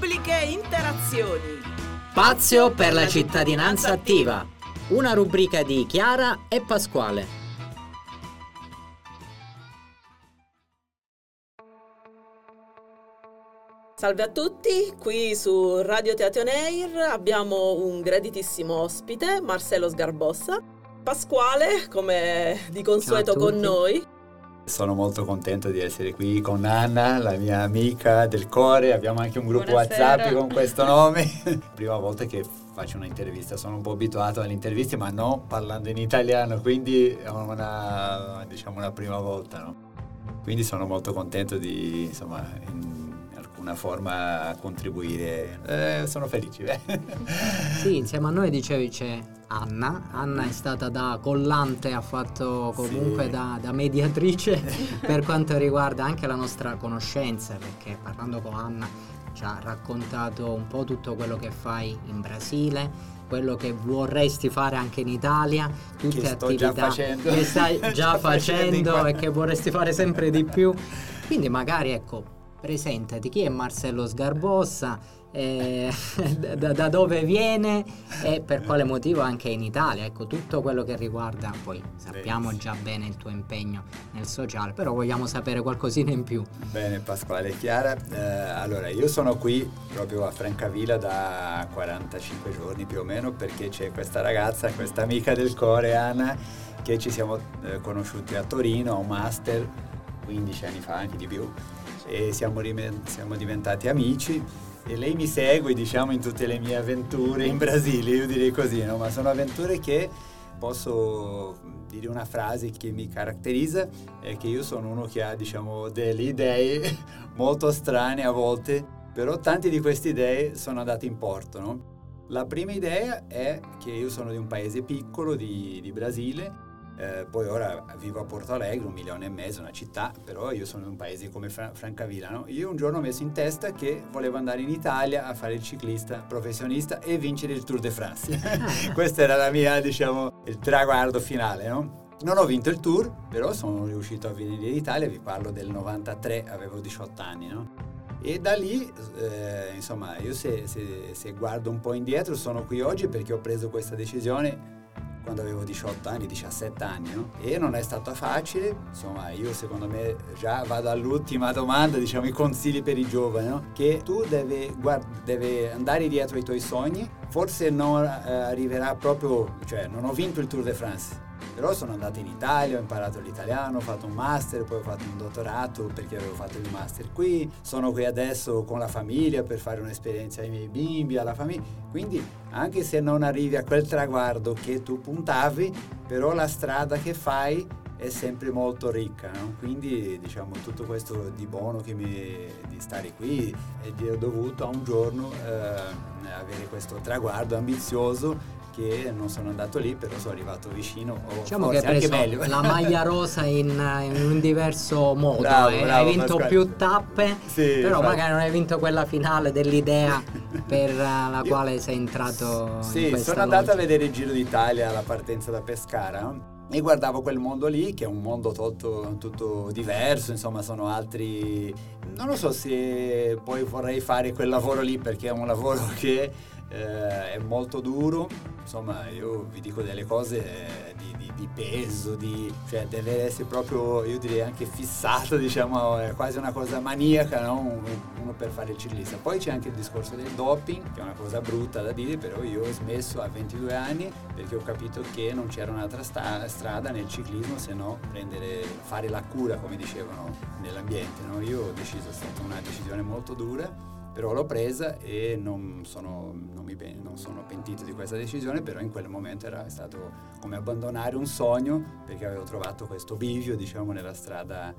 [0.00, 1.60] Pubbliche interazioni.
[2.10, 4.46] Spazio per la cittadinanza attiva.
[4.88, 7.26] Una rubrica di Chiara e Pasquale.
[13.94, 20.62] Salve a tutti, qui su Radio Teatro Air abbiamo un graditissimo ospite, Marcello Sgarbossa.
[21.02, 24.09] Pasquale, come di consueto con noi.
[24.70, 28.92] Sono molto contento di essere qui con Anna, la mia amica del cuore.
[28.92, 30.14] Abbiamo anche un gruppo Buonasera.
[30.14, 31.28] WhatsApp con questo nome.
[31.74, 35.96] Prima volta che faccio un'intervista, sono un po' abituato alle interviste, ma non parlando in
[35.96, 39.58] italiano, quindi è una, diciamo, una prima volta.
[39.58, 39.74] No?
[40.44, 43.09] Quindi sono molto contento di, insomma, in
[43.60, 45.58] alcuna forma contribuire.
[45.66, 46.80] Eh, sono felice.
[46.86, 47.00] beh.
[47.82, 50.08] Sì, insieme a noi dicevi c'è Anna.
[50.12, 53.30] Anna è stata da collante, ha fatto comunque Sì.
[53.30, 54.62] da, da mediatrice
[55.04, 58.88] per quanto riguarda anche la nostra conoscenza, perché parlando con Anna
[59.34, 64.76] ci ha raccontato un po' tutto quello che fai in Brasile, quello che vorresti fare
[64.76, 67.30] anche in Italia, tutte Che attività facendo.
[67.30, 70.72] che stai già, facendo e che vorresti fare sempre di più.
[71.26, 73.28] Quindi magari ecco, presentati.
[73.28, 74.98] Chi è Marcello Sgarbossa,
[75.32, 75.92] eh,
[76.56, 77.84] da, da dove viene?
[78.22, 80.04] E per quale motivo anche in Italia.
[80.04, 84.92] Ecco, tutto quello che riguarda, poi sappiamo già bene il tuo impegno nel sociale, però
[84.92, 86.42] vogliamo sapere qualcosina in più.
[86.70, 93.00] Bene Pasquale Chiara, Eh, allora io sono qui proprio a Francavilla da 45 giorni più
[93.00, 96.36] o meno perché c'è questa ragazza, questa amica del cuore Anna,
[96.82, 99.68] che ci siamo eh, conosciuti a Torino a un master
[100.24, 101.50] 15 anni fa, anche di più,
[102.10, 102.60] e siamo,
[103.04, 104.42] siamo diventati amici
[104.84, 108.82] e lei mi segue diciamo in tutte le mie avventure in Brasile, io direi così,
[108.82, 108.96] no?
[108.96, 110.10] ma sono avventure che
[110.58, 113.88] posso dire una frase che mi caratterizza
[114.20, 116.98] è che io sono uno che ha diciamo delle idee
[117.36, 121.60] molto strane a volte, però tante di queste idee sono andate in porto.
[121.60, 121.98] no?
[122.28, 126.68] La prima idea è che io sono di un paese piccolo di, di Brasile,
[127.00, 130.66] eh, poi ora vivo a Porto Alegre, un milione e mezzo, una città, però io
[130.66, 132.28] sono di un paese come Fra- Francavilla.
[132.28, 132.44] no?
[132.48, 135.62] Io un giorno ho messo in testa che volevo andare in Italia a fare il
[135.62, 138.38] ciclista professionista e vincere il Tour de France.
[138.92, 142.08] Questo era la mia, diciamo, il traguardo finale, no?
[142.22, 145.70] Non ho vinto il tour, però sono riuscito a venire in Italia, vi parlo del
[145.70, 147.72] 93, avevo 18 anni, no?
[148.20, 152.82] E da lì, eh, insomma, io se, se- se guardo un po' indietro sono qui
[152.82, 154.79] oggi perché ho preso questa decisione
[155.30, 157.30] quando avevo 18 anni, 17 anni, no?
[157.40, 162.32] E non è stato facile, insomma, io secondo me già vado all'ultima domanda, diciamo i
[162.32, 163.64] consigli per i giovani, no?
[163.72, 169.58] Che tu devi, guard- devi andare dietro ai tuoi sogni, forse non eh, arriverà proprio,
[169.66, 171.28] cioè non ho vinto il Tour de France,
[171.60, 175.04] però sono andato in Italia, ho imparato l'italiano, ho fatto un master, poi ho fatto
[175.04, 179.58] un dottorato perché avevo fatto il master qui, sono qui adesso con la famiglia per
[179.58, 181.60] fare un'esperienza ai miei bimbi, alla famiglia,
[181.90, 185.70] quindi anche se non arrivi a quel traguardo che tu puntavi,
[186.08, 187.66] però la strada che fai
[187.98, 189.56] è sempre molto ricca, no?
[189.58, 194.82] quindi diciamo tutto questo di buono che mi, di stare qui è dovuto a un
[194.82, 201.14] giorno eh, avere questo traguardo ambizioso che non sono andato lì, però sono arrivato vicino,
[201.28, 202.44] o Diciamo che hai meglio.
[202.46, 205.82] la maglia rosa in, in un diverso modo, Bravo, eh.
[205.82, 206.48] bravo, hai vinto Pasquale.
[206.48, 208.06] più tappe, Sì, però infatti.
[208.06, 210.22] magari non hai vinto quella finale dell'idea
[210.66, 214.32] per eh, la quale sei entrato in Sì, questa sono andato a vedere il Giro
[214.32, 219.16] d'Italia alla partenza da Pescara e guardavo quel mondo lì che è un mondo tutto,
[219.18, 221.74] tutto diverso, insomma sono altri...
[222.16, 226.30] Non lo so se poi vorrei fare quel lavoro lì perché è un lavoro che
[226.70, 228.28] eh, è molto duro,
[228.62, 230.38] insomma io vi dico delle cose
[230.90, 235.98] eh, di, di- di peso, di, cioè deve essere proprio, io direi anche fissato, diciamo,
[235.98, 237.58] è quasi una cosa maniaca, no?
[237.58, 239.16] Un- uno per fare il ciclista.
[239.16, 242.42] Poi c'è anche il discorso del doping, che è una cosa brutta da dire, però
[242.42, 246.90] io ho smesso a 22 anni perché ho capito che non c'era un'altra sta- strada
[246.90, 250.30] nel ciclismo se no prendere, fare la cura, come dicevano
[250.60, 251.22] nell'ambiente.
[251.26, 251.40] no?
[251.40, 253.74] Io ho deciso, è stata una decisione molto dura
[254.12, 258.80] però l'ho presa e non sono, non mi non sono pentito di questa decisione, però
[258.80, 260.10] in quel momento era stato
[260.40, 264.74] come abbandonare un sogno perché avevo trovato questo bivio, diciamo, nella strada,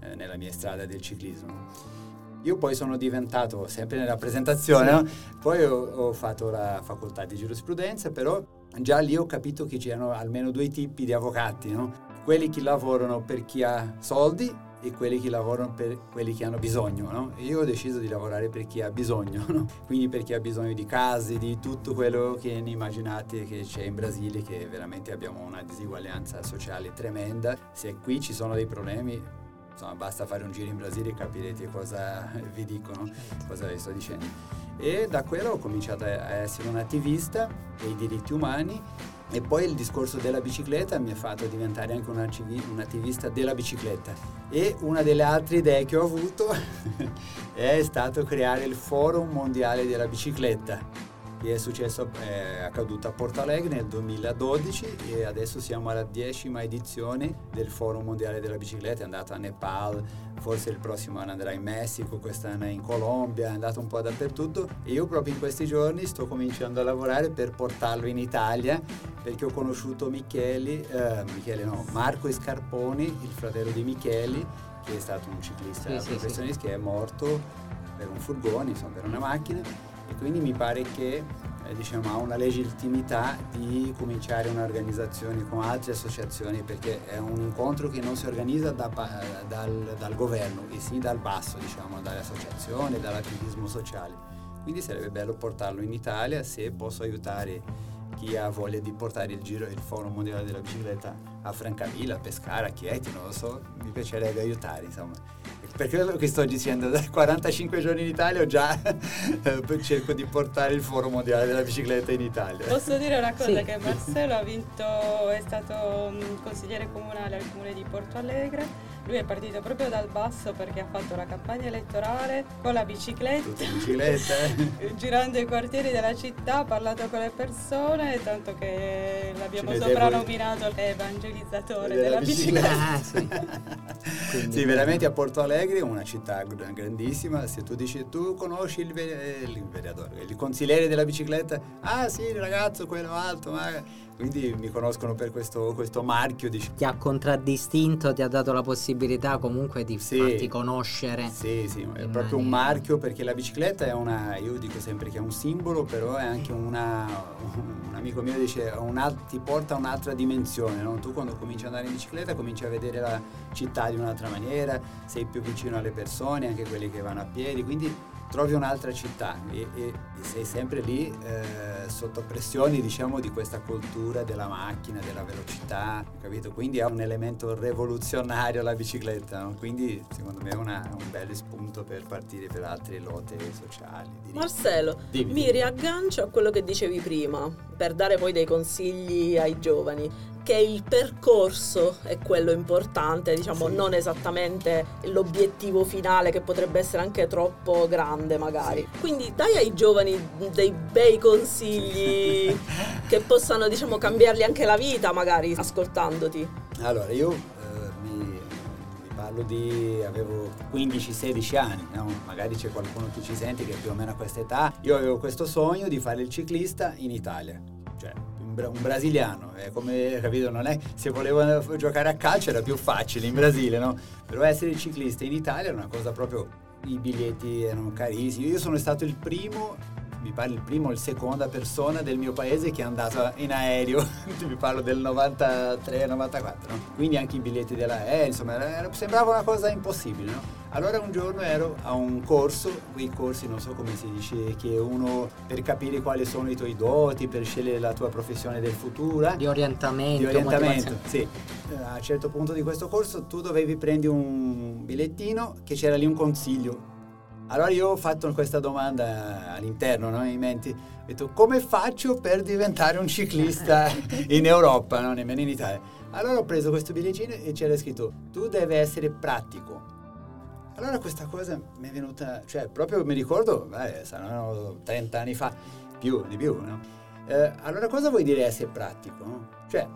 [0.00, 1.96] eh, nella mia strada del ciclismo.
[2.42, 5.04] Io poi sono diventato, sempre nella presentazione, no?
[5.40, 8.42] poi ho, ho fatto la facoltà di giurisprudenza, però
[8.80, 12.06] già lì ho capito che c'erano almeno due tipi di avvocati, no?
[12.24, 16.58] quelli che lavorano per chi ha soldi e quelli che lavorano per quelli che hanno
[16.58, 17.10] bisogno.
[17.10, 17.32] No?
[17.36, 19.66] Io ho deciso di lavorare per chi ha bisogno, no?
[19.86, 23.82] quindi per chi ha bisogno di case, di tutto quello che ne immaginate che c'è
[23.82, 27.56] in Brasile, che veramente abbiamo una disuguaglianza sociale tremenda.
[27.72, 29.20] Se qui ci sono dei problemi,
[29.70, 33.10] insomma basta fare un giro in Brasile e capirete cosa vi dicono,
[33.46, 34.26] cosa vi sto dicendo.
[34.76, 37.48] E da quello ho cominciato a essere un attivista
[37.80, 38.80] dei diritti umani
[39.30, 44.12] e poi il discorso della bicicletta mi ha fatto diventare anche un, attivista della bicicletta.
[44.50, 46.54] E una delle altre idee che ho avuto
[47.54, 51.07] è stato creare il Forum Mondiale della Bicicletta
[51.46, 57.46] è successo, è accaduto a Porto Alegre nel 2012 e adesso siamo alla decima edizione
[57.52, 60.02] del Forum Mondiale della Bicicletta, è andato a Nepal,
[60.40, 64.68] forse il prossimo anno andrà in Messico, quest'anno in Colombia, è andato un po' dappertutto.
[64.82, 68.80] E io proprio in questi giorni sto cominciando a lavorare per portarlo in Italia
[69.22, 74.44] perché ho conosciuto Micheli, eh, Michele no, Marco Scarponi, il fratello di Micheli,
[74.84, 76.58] che è stato un ciclista sì, professionista sì, sì.
[76.58, 77.40] che è morto
[77.96, 81.22] per un furgone, insomma per una macchina e quindi mi pare che
[81.68, 87.88] eh, diciamo, ha una legittimità di cominciare un'organizzazione con altre associazioni perché è un incontro
[87.88, 88.88] che non si organizza da,
[89.46, 94.14] dal, dal, governo, e sì dal basso, diciamo, dalle associazioni, dall'attivismo sociale.
[94.62, 97.62] Quindi sarebbe bello portarlo in Italia se posso aiutare
[98.16, 102.18] chi ha voglia di portare il giro il Forum Mondiale della Bicicletta a Francavilla, a
[102.18, 105.14] Pescara, a Chieti, non lo so, mi piacerebbe aiutare, insomma.
[105.78, 110.24] Per quello che sto dicendo, da 45 giorni in Italia ho già eh, cerco di
[110.24, 112.66] portare il Forum Mondiale della Bicicletta in Italia.
[112.66, 113.62] Posso dire una cosa, sì.
[113.62, 118.66] che Marcello ha vinto, è stato mm, consigliere comunale al comune di Porto Alegre
[119.08, 123.64] lui è partito proprio dal basso perché ha fatto la campagna elettorale con la bicicletta,
[123.64, 124.34] bicicletta
[124.80, 124.94] eh?
[124.96, 131.88] girando i quartieri della città, ha parlato con le persone, tanto che l'abbiamo soprannominato l'evangelizzatore
[131.88, 132.98] della, della bicicletta.
[132.98, 133.40] bicicletta.
[133.40, 133.96] Ah,
[134.28, 134.52] sì.
[134.52, 139.62] sì, veramente a Porto Alegre, una città grandissima, se tu dici tu conosci il, il,
[139.72, 145.14] il, il consigliere della bicicletta, ah sì, il ragazzo, quello alto, ma quindi mi conoscono
[145.14, 146.50] per questo, questo marchio.
[146.50, 146.74] Diciamo.
[146.76, 151.30] Ti ha contraddistinto, ti ha dato la possibilità comunque di sì, farti conoscere.
[151.30, 155.18] Sì, sì, è proprio un marchio perché la bicicletta è una, io dico sempre che
[155.18, 157.06] è un simbolo, però è anche una,
[157.54, 160.82] un amico mio dice, una, ti porta a un'altra dimensione.
[160.82, 160.96] No?
[160.96, 163.22] Tu quando cominci ad andare in bicicletta cominci a vedere la
[163.52, 167.62] città di un'altra maniera, sei più vicino alle persone, anche quelli che vanno a piedi,
[167.62, 167.94] quindi
[168.28, 174.22] trovi un'altra città e, e, sei sempre lì eh, sotto pressione diciamo di questa cultura
[174.22, 176.50] della macchina, della velocità, capito?
[176.52, 179.54] Quindi è un elemento rivoluzionario la bicicletta, no?
[179.54, 184.10] quindi secondo me è una, un bel spunto per partire per altre lotte sociali.
[184.32, 189.60] Marcello, dimmi, mi riaggancio a quello che dicevi prima, per dare poi dei consigli ai
[189.60, 190.10] giovani
[190.48, 193.74] che il percorso è quello importante, diciamo, sì.
[193.74, 198.88] non esattamente l'obiettivo finale che potrebbe essere anche troppo grande magari.
[198.90, 198.98] Sì.
[198.98, 200.18] Quindi dai ai giovani
[200.54, 202.58] dei bei consigli
[203.06, 206.48] che possano, diciamo, cambiargli anche la vita magari ascoltandoti.
[206.80, 207.56] Allora, io
[209.28, 212.10] parlo di avevo 15-16 anni, no?
[212.24, 214.72] magari c'è qualcuno che ci sente che è più o meno a questa età.
[214.82, 217.60] Io avevo questo sogno di fare il ciclista in Italia.
[217.98, 222.76] Cioè, un brasiliano, è come, capito, non è, se volevo giocare a calcio era più
[222.76, 223.96] facile in Brasile, no?
[224.24, 226.48] Però essere ciclista in Italia era una cosa proprio,
[226.86, 229.76] i biglietti erano carissimi, io sono stato il primo
[230.22, 233.52] mi pare il primo o il seconda persona del mio paese che è andata in
[233.52, 234.04] aereo,
[234.46, 236.80] mi parlo del 93-94, no?
[236.96, 240.32] quindi anche i biglietti dell'aereo, insomma era, sembrava una cosa impossibile.
[240.32, 240.56] No?
[240.70, 244.76] Allora un giorno ero a un corso, quei corsi non so come si dice, che
[244.76, 249.32] uno per capire quali sono i tuoi doti, per scegliere la tua professione del futuro.
[249.32, 249.36] Eh?
[249.38, 250.18] Di orientamento.
[250.18, 251.26] Di orientamento, sì.
[251.70, 256.04] A un certo punto di questo corso tu dovevi prendere un bigliettino che c'era lì
[256.04, 256.96] un consiglio
[257.48, 262.42] allora io ho fatto questa domanda all'interno, no, in mente, ho detto come faccio per
[262.42, 263.90] diventare un ciclista
[264.28, 265.80] in Europa, non nemmeno in Italia.
[266.10, 269.96] Allora ho preso questo bigliettino e c'era scritto tu devi essere pratico.
[270.76, 275.52] Allora questa cosa mi è venuta, cioè proprio mi ricordo, beh, saranno 30 anni fa,
[275.98, 276.96] più, di più, no?
[277.26, 279.24] Eh, allora cosa vuol dire essere pratico?
[279.24, 279.48] No?
[279.68, 279.86] Cioè,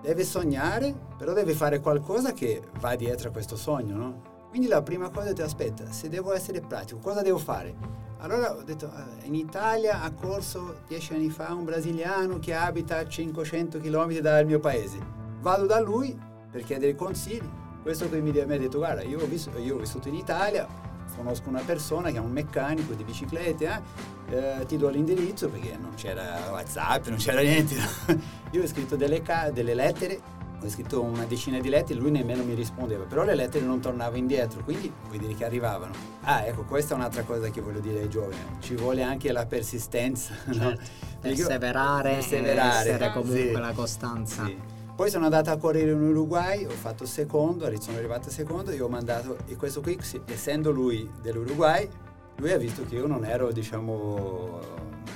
[0.00, 4.22] deve sognare, però deve fare qualcosa che va dietro a questo sogno, no?
[4.52, 7.74] Quindi la prima cosa ti aspetta, se devo essere pratico, cosa devo fare?
[8.18, 12.98] Allora ho detto, eh, in Italia ha corso dieci anni fa un brasiliano che abita
[12.98, 14.98] a 500 km dal mio paese.
[15.40, 16.14] Vado da lui
[16.50, 17.48] per chiedere consigli.
[17.80, 20.68] Questo che mi, ha detto, guarda, io ho, visto, io ho vissuto in Italia,
[21.16, 23.64] conosco una persona che è un meccanico di biciclette,
[24.28, 24.36] eh?
[24.36, 27.76] Eh, ti do l'indirizzo perché non c'era WhatsApp, non c'era niente.
[28.52, 30.20] io ho scritto delle, ca- delle lettere
[30.66, 34.16] ho scritto una decina di lettere, lui nemmeno mi rispondeva, però le lettere non tornavano
[34.16, 35.92] indietro, quindi vuol dire che arrivavano.
[36.22, 39.46] Ah, ecco, questa è un'altra cosa che voglio dire ai giovani, ci vuole anche la
[39.46, 40.60] persistenza, certo.
[40.60, 40.76] no?
[41.20, 43.52] perseverare, perseverare essere comunque sì.
[43.52, 44.44] la costanza.
[44.44, 44.56] Sì.
[44.94, 48.88] Poi sono andato a correre in Uruguay, ho fatto secondo, sono arrivato secondo e ho
[48.88, 51.88] mandato, e questo qui, essendo lui dell'Uruguay,
[52.36, 54.60] lui ha visto che io non ero, diciamo,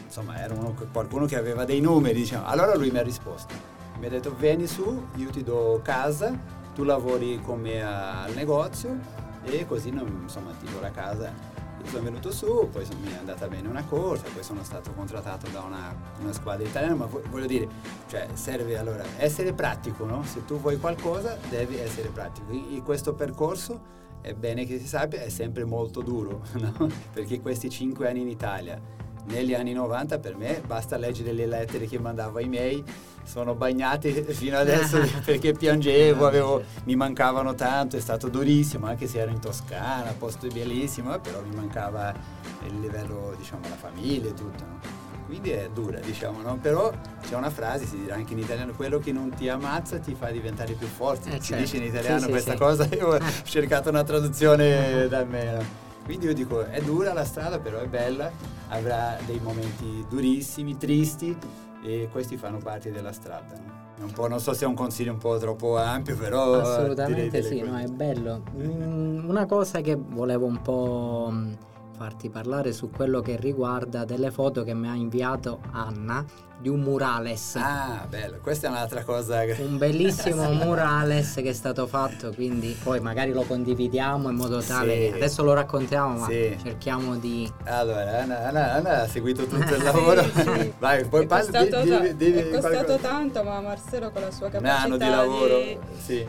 [0.04, 2.46] insomma, ero uno, qualcuno che aveva dei numeri, diciamo.
[2.46, 3.54] Allora lui mi ha risposto,
[3.98, 6.38] mi ha detto vieni su, io ti do casa,
[6.74, 8.98] tu lavori con me al negozio
[9.44, 11.54] e così, insomma, ti do la casa
[11.86, 15.60] sono venuto su, poi mi è andata bene una corsa, poi sono stato contrattato da
[15.60, 17.68] una, una squadra italiana, ma voglio dire,
[18.08, 20.24] cioè serve allora essere pratico, no?
[20.24, 22.52] Se tu vuoi qualcosa devi essere pratico.
[22.52, 26.88] In, questo percorso è bene che si sappia, è sempre molto duro, no?
[27.12, 28.80] Perché questi cinque anni in Italia,
[29.26, 32.84] negli anni 90 per me basta leggere le lettere che mandavo ai miei
[33.26, 39.18] sono bagnati fino adesso perché piangevo, avevo, mi mancavano tanto, è stato durissimo, anche se
[39.18, 42.14] ero in Toscana, posto bellissimo, però mi mancava
[42.66, 44.64] il livello, diciamo, la famiglia e tutto.
[44.64, 45.04] No?
[45.26, 46.56] Quindi è dura, diciamo, no?
[46.56, 46.92] Però
[47.28, 50.30] c'è una frase, si dirà anche in italiano, quello che non ti ammazza ti fa
[50.30, 51.30] diventare più forte.
[51.30, 51.64] Eh, si certo.
[51.64, 55.84] dice in italiano sì, questa sì, cosa, io ho cercato una traduzione da me.
[56.04, 58.30] Quindi io dico, è dura la strada, però è bella,
[58.68, 61.36] avrà dei momenti durissimi, tristi,
[61.82, 63.54] e questi fanno parte della strada.
[63.98, 64.26] No?
[64.26, 66.60] non so se è un consiglio un po' troppo ampio, però...
[66.60, 68.42] Assolutamente sì, no, è bello.
[68.56, 71.32] Mm, una cosa che volevo un po'
[71.96, 76.24] farti parlare su quello che riguarda delle foto che mi ha inviato Anna
[76.58, 77.56] di un murales.
[77.56, 79.44] Ah, bello, questa è un'altra cosa.
[79.44, 79.56] Che...
[79.60, 85.08] Un bellissimo murales che è stato fatto, quindi poi magari lo condividiamo in modo tale.
[85.08, 85.14] Sì.
[85.14, 86.56] Adesso lo raccontiamo, ma sì.
[86.62, 87.50] cerchiamo di.
[87.64, 90.22] Allora, Anna, Anna, Anna, ha seguito tutto il lavoro.
[90.22, 91.50] sì, Vai, poi parli.
[91.50, 94.86] È costato, di, di, di, è costato tanto, ma Marcelo con la sua capacità.
[94.86, 95.58] Un anno di lavoro,
[96.02, 96.26] sì.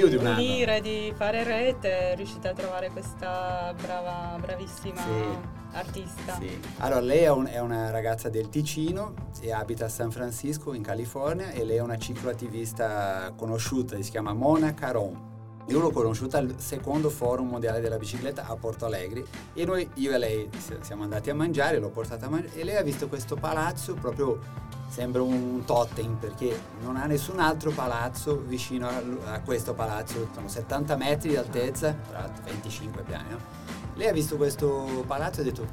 [0.00, 0.40] Più di un anno.
[0.40, 5.76] Unire, di fare rete, è riuscita a trovare questa brava, bravissima sì.
[5.76, 6.38] artista.
[6.40, 6.58] Sì.
[6.78, 10.82] Allora, lei è, un, è, una ragazza del Ticino e abita a San Francisco, in
[10.82, 15.29] California, e lei è una cicloattivista conosciuta, si chiama Mona Caron.
[15.70, 19.24] Io l'ho conosciuta al secondo forum mondiale della bicicletta a Porto Alegre
[19.54, 20.50] e noi, io e lei,
[20.80, 24.40] siamo andati a mangiare, l'ho portata a mangiare e lei ha visto questo palazzo proprio
[24.88, 29.00] sembra un totem perché non ha nessun altro palazzo vicino a,
[29.34, 33.30] a questo palazzo, sono 70 metri di altezza, tra 25 piani.
[33.30, 33.38] No?
[33.94, 35.68] Lei ha visto questo palazzo e ha detto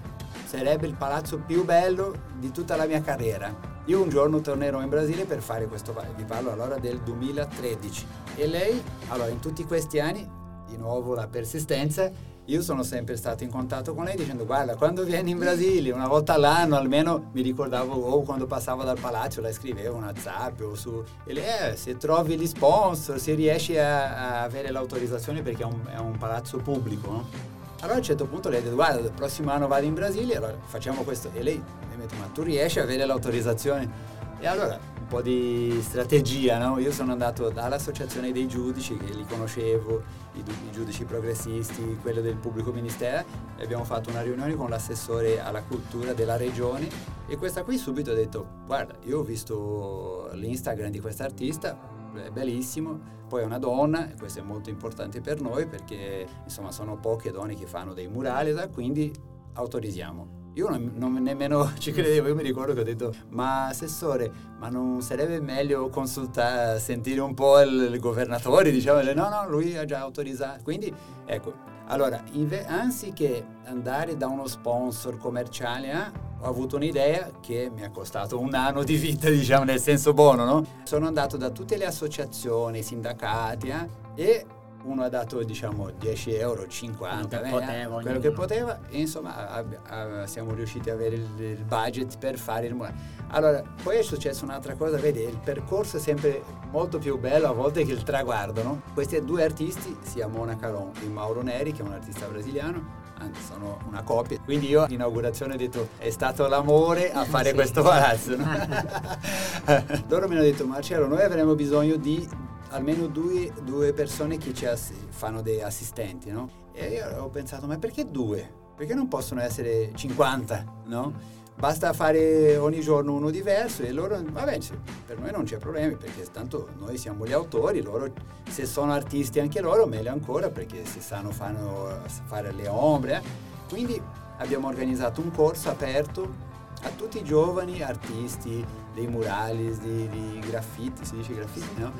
[0.45, 3.76] sarebbe il palazzo più bello di tutta la mia carriera.
[3.87, 8.05] Io un giorno tornerò in Brasile per fare questo palazzo, vi parlo allora del 2013
[8.35, 10.29] e lei, allora in tutti questi anni,
[10.67, 12.11] di nuovo la persistenza,
[12.43, 16.07] io sono sempre stato in contatto con lei dicendo guarda quando vieni in Brasile una
[16.07, 20.73] volta all'anno almeno mi ricordavo o quando passavo dal palazzo la scrivevo una zap o
[20.73, 25.63] su e lei eh, se trovi gli sponsor se riesci a, a avere l'autorizzazione perché
[25.63, 27.25] è un, è un palazzo pubblico no?
[27.79, 30.37] allora a un certo punto lei ha detto guarda il prossimo anno vado in Brasile
[30.37, 31.61] allora facciamo questo e lei
[31.97, 36.57] mi ha detto ma tu riesci a avere l'autorizzazione e allora un po' di strategia,
[36.59, 36.77] no?
[36.79, 42.35] Io sono andato dall'associazione dei giudici, che li conoscevo, i, i, giudici progressisti, quello del
[42.35, 43.25] pubblico ministero,
[43.55, 46.87] e abbiamo fatto una riunione con l'assessore alla cultura della regione
[47.25, 51.79] e questa qui subito ha detto, guarda, io ho visto l'Instagram di questa artista,
[52.13, 56.71] è bellissimo, poi è una donna, e questo è molto importante per noi perché insomma
[56.71, 59.11] sono poche donne che fanno dei murali, quindi
[59.53, 60.36] autorizziamo.
[60.57, 64.69] Io non, non, nemmeno ci credevo, io mi ricordo che ho detto, ma assessore, ma
[64.69, 68.71] non sarebbe meglio consultare, sentire un po' il, il governatore?
[68.71, 70.63] Diciamo, no, no, lui ha già autorizzato.
[70.63, 70.91] Quindi,
[71.25, 71.53] ecco,
[71.89, 77.91] allora, inve- anziché andare da uno sponsor commerciale, eh, ho avuto un'idea che mi ha
[77.91, 80.65] costato un anno di vita, diciamo, nel senso buono, no?
[80.85, 84.45] Sono andato da tutte le associazioni, sindacati, eh, e
[84.87, 88.99] uno ha dato diciamo 10 euro, 50, quello che, eh, poteva, quello che poteva e
[88.99, 93.15] insomma a, a, siamo riusciti ad avere il, il, budget per fare il murale.
[93.29, 96.41] Allora, poi è successa un'altra cosa, vedi, il percorso è sempre
[96.71, 98.81] molto più bello a volte che il traguardo, no?
[98.93, 103.41] Questi due artisti, sia Mona Caron e Mauro Neri, che è un artista brasiliano, anzi
[103.41, 104.39] sono una coppia.
[104.39, 107.55] Quindi io all'inaugurazione ho detto è stato l'amore a fare sì.
[107.55, 108.35] questo palazzo.
[108.37, 108.45] No?
[110.07, 112.27] Loro mi hanno detto Marcello noi avremo bisogno di
[112.69, 116.49] almeno due, due persone che ci ass- fanno dei assistenti, no?
[116.73, 118.65] E io ho pensato, ma perché due?
[118.75, 121.35] Perché non possono essere 50, no?
[121.57, 124.59] Basta fare ogni giorno uno diverso e loro, vabbè,
[125.07, 128.13] per noi non c'è problemi perché tanto noi siamo gli autori, loro
[128.47, 133.15] se sono artisti anche loro meglio ancora perché si sanno fanno, fare le ombre.
[133.15, 133.21] Eh.
[133.67, 133.99] Quindi
[134.37, 136.45] abbiamo organizzato un corso aperto
[136.83, 141.91] a tutti i giovani artisti dei murali, di graffiti, si dice graffiti, no?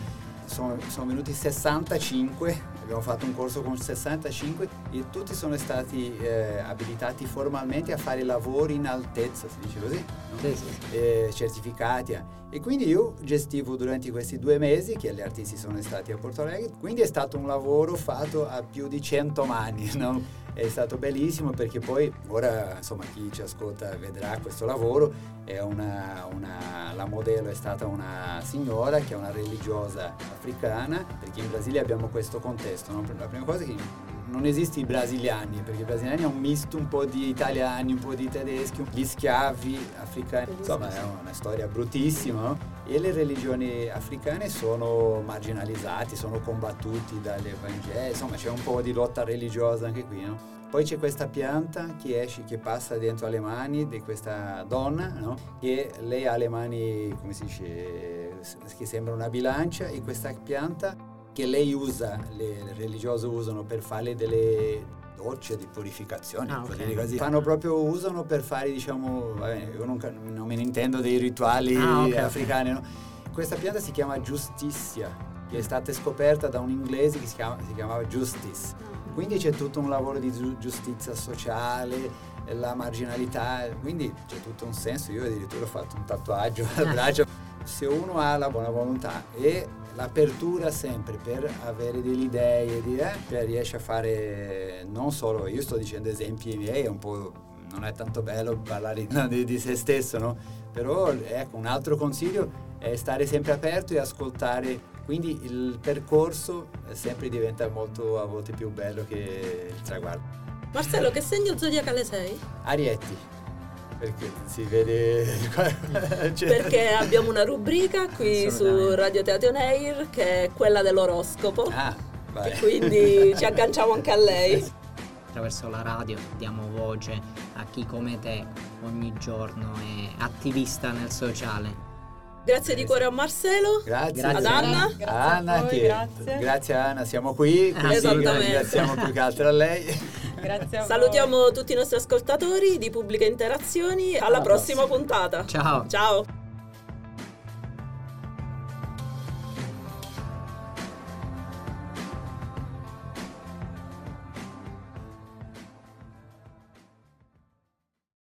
[0.48, 6.60] Sono, sono venuti 65, abbiamo fatto un corso con 65 e tutti sono stati eh,
[6.60, 10.38] abilitati formalmente a fare lavori in altezza, si dice così, no?
[10.39, 10.96] Sì, sì.
[10.96, 12.36] Eh, certificati.
[12.50, 16.44] E quindi io gestivo durante questi due mesi che gli artisti sono stati a Porto
[16.44, 20.46] Alegre, quindi è stato un lavoro fatto a più di 100 mani, no?
[20.58, 25.14] È stato bellissimo perché poi ora insomma chi ci ascolta vedrà questo lavoro,
[25.46, 31.42] è una, una- la modello è stata una signora che è una religiosa africana, perché
[31.42, 33.04] in Brasile abbiamo questo contesto, no?
[33.20, 33.76] la prima cosa è che
[34.30, 38.00] non esiste i brasiliani, perché i brasiliani è un misto un po' di italiani, un
[38.00, 42.77] po' di tedeschi, gli schiavi africani, insomma è una storia bruttissima, no?
[42.89, 48.94] E le religioni africane sono marginalizzate, sono combattuti dagli evangeli, insomma c'è un po' di
[48.94, 50.56] lotta religiosa anche qui, no?
[50.70, 55.36] Poi c'è questa pianta che esce, che passa dentro alle mani di questa donna, no?
[55.60, 58.39] Che lei ha le mani, come si dice,
[58.77, 60.96] che sembra una bilancia e questa pianta
[61.34, 66.94] che lei usa, le religiose usano per fare delle docce di purificazione, Ah, ok.
[66.94, 67.18] così.
[67.18, 70.00] Fanno proprio, usano per fare, diciamo, vabbè, io non,
[70.34, 72.18] non me ne intendo dei rituali Ah, ok, ok.
[72.18, 72.82] africani, no?
[73.34, 75.10] Questa pianta si chiama giustizia,
[75.50, 78.76] che è stata scoperta da un inglese che si, chiama- si chiamava Justice.
[79.16, 84.74] Quindi c'è tutto un lavoro di giu- giustizia sociale, la marginalità, quindi c'è tutto un
[84.74, 85.12] senso.
[85.12, 86.92] Io addirittura ho fatto un tatuaggio al Ah.
[86.94, 87.26] braccio.
[87.64, 93.13] Se uno ha la buona volontà e l'apertura sempre per avere delle idee, di, eh,
[93.27, 97.34] cioè riesce a fare non solo, io sto dicendo esempi miei, è un po',
[97.72, 100.38] non è tanto bello parlare di, di se stesso, no?
[100.72, 107.30] Però ecco, un altro consiglio è stare sempre aperto e ascoltare quindi il percorso sempre
[107.30, 110.22] diventa molto a volte più bello che il traguardo.
[110.74, 112.38] Marcello, che segno zodiacale sei?
[112.66, 113.18] Arietti,
[113.98, 115.25] perché si vede...
[116.36, 118.94] cioè- Perché abbiamo una rubrica qui su.
[118.96, 121.72] Radio Teatro Air che è quella dell'oroscopo.
[121.74, 121.96] Ah,
[122.32, 122.51] vai.
[122.51, 124.63] E quindi ci agganciamo anche a lei.
[125.27, 127.20] Attraverso la radio diamo voce
[127.56, 128.44] a chi come te
[128.84, 131.86] ogni giorno è attivista nel sociale.
[132.44, 133.82] Grazie di cuore a Marcelo.
[133.84, 134.22] Grazie.
[134.22, 134.38] Grazie.
[134.38, 134.86] Ad Anna?
[134.98, 136.38] Grazie a Anna, voi, che- grazie.
[136.39, 139.86] grazie a Anna, siamo qui, quindi ringraziamo più che altro a lei.
[140.48, 140.89] Grazie a voi.
[140.89, 144.15] Salutiamo tutti i nostri ascoltatori di Pubbliche Interazioni.
[144.15, 144.98] Alla, Alla prossima prossima.
[144.98, 145.45] puntata.
[145.45, 145.86] Ciao.
[145.88, 146.37] Ciao.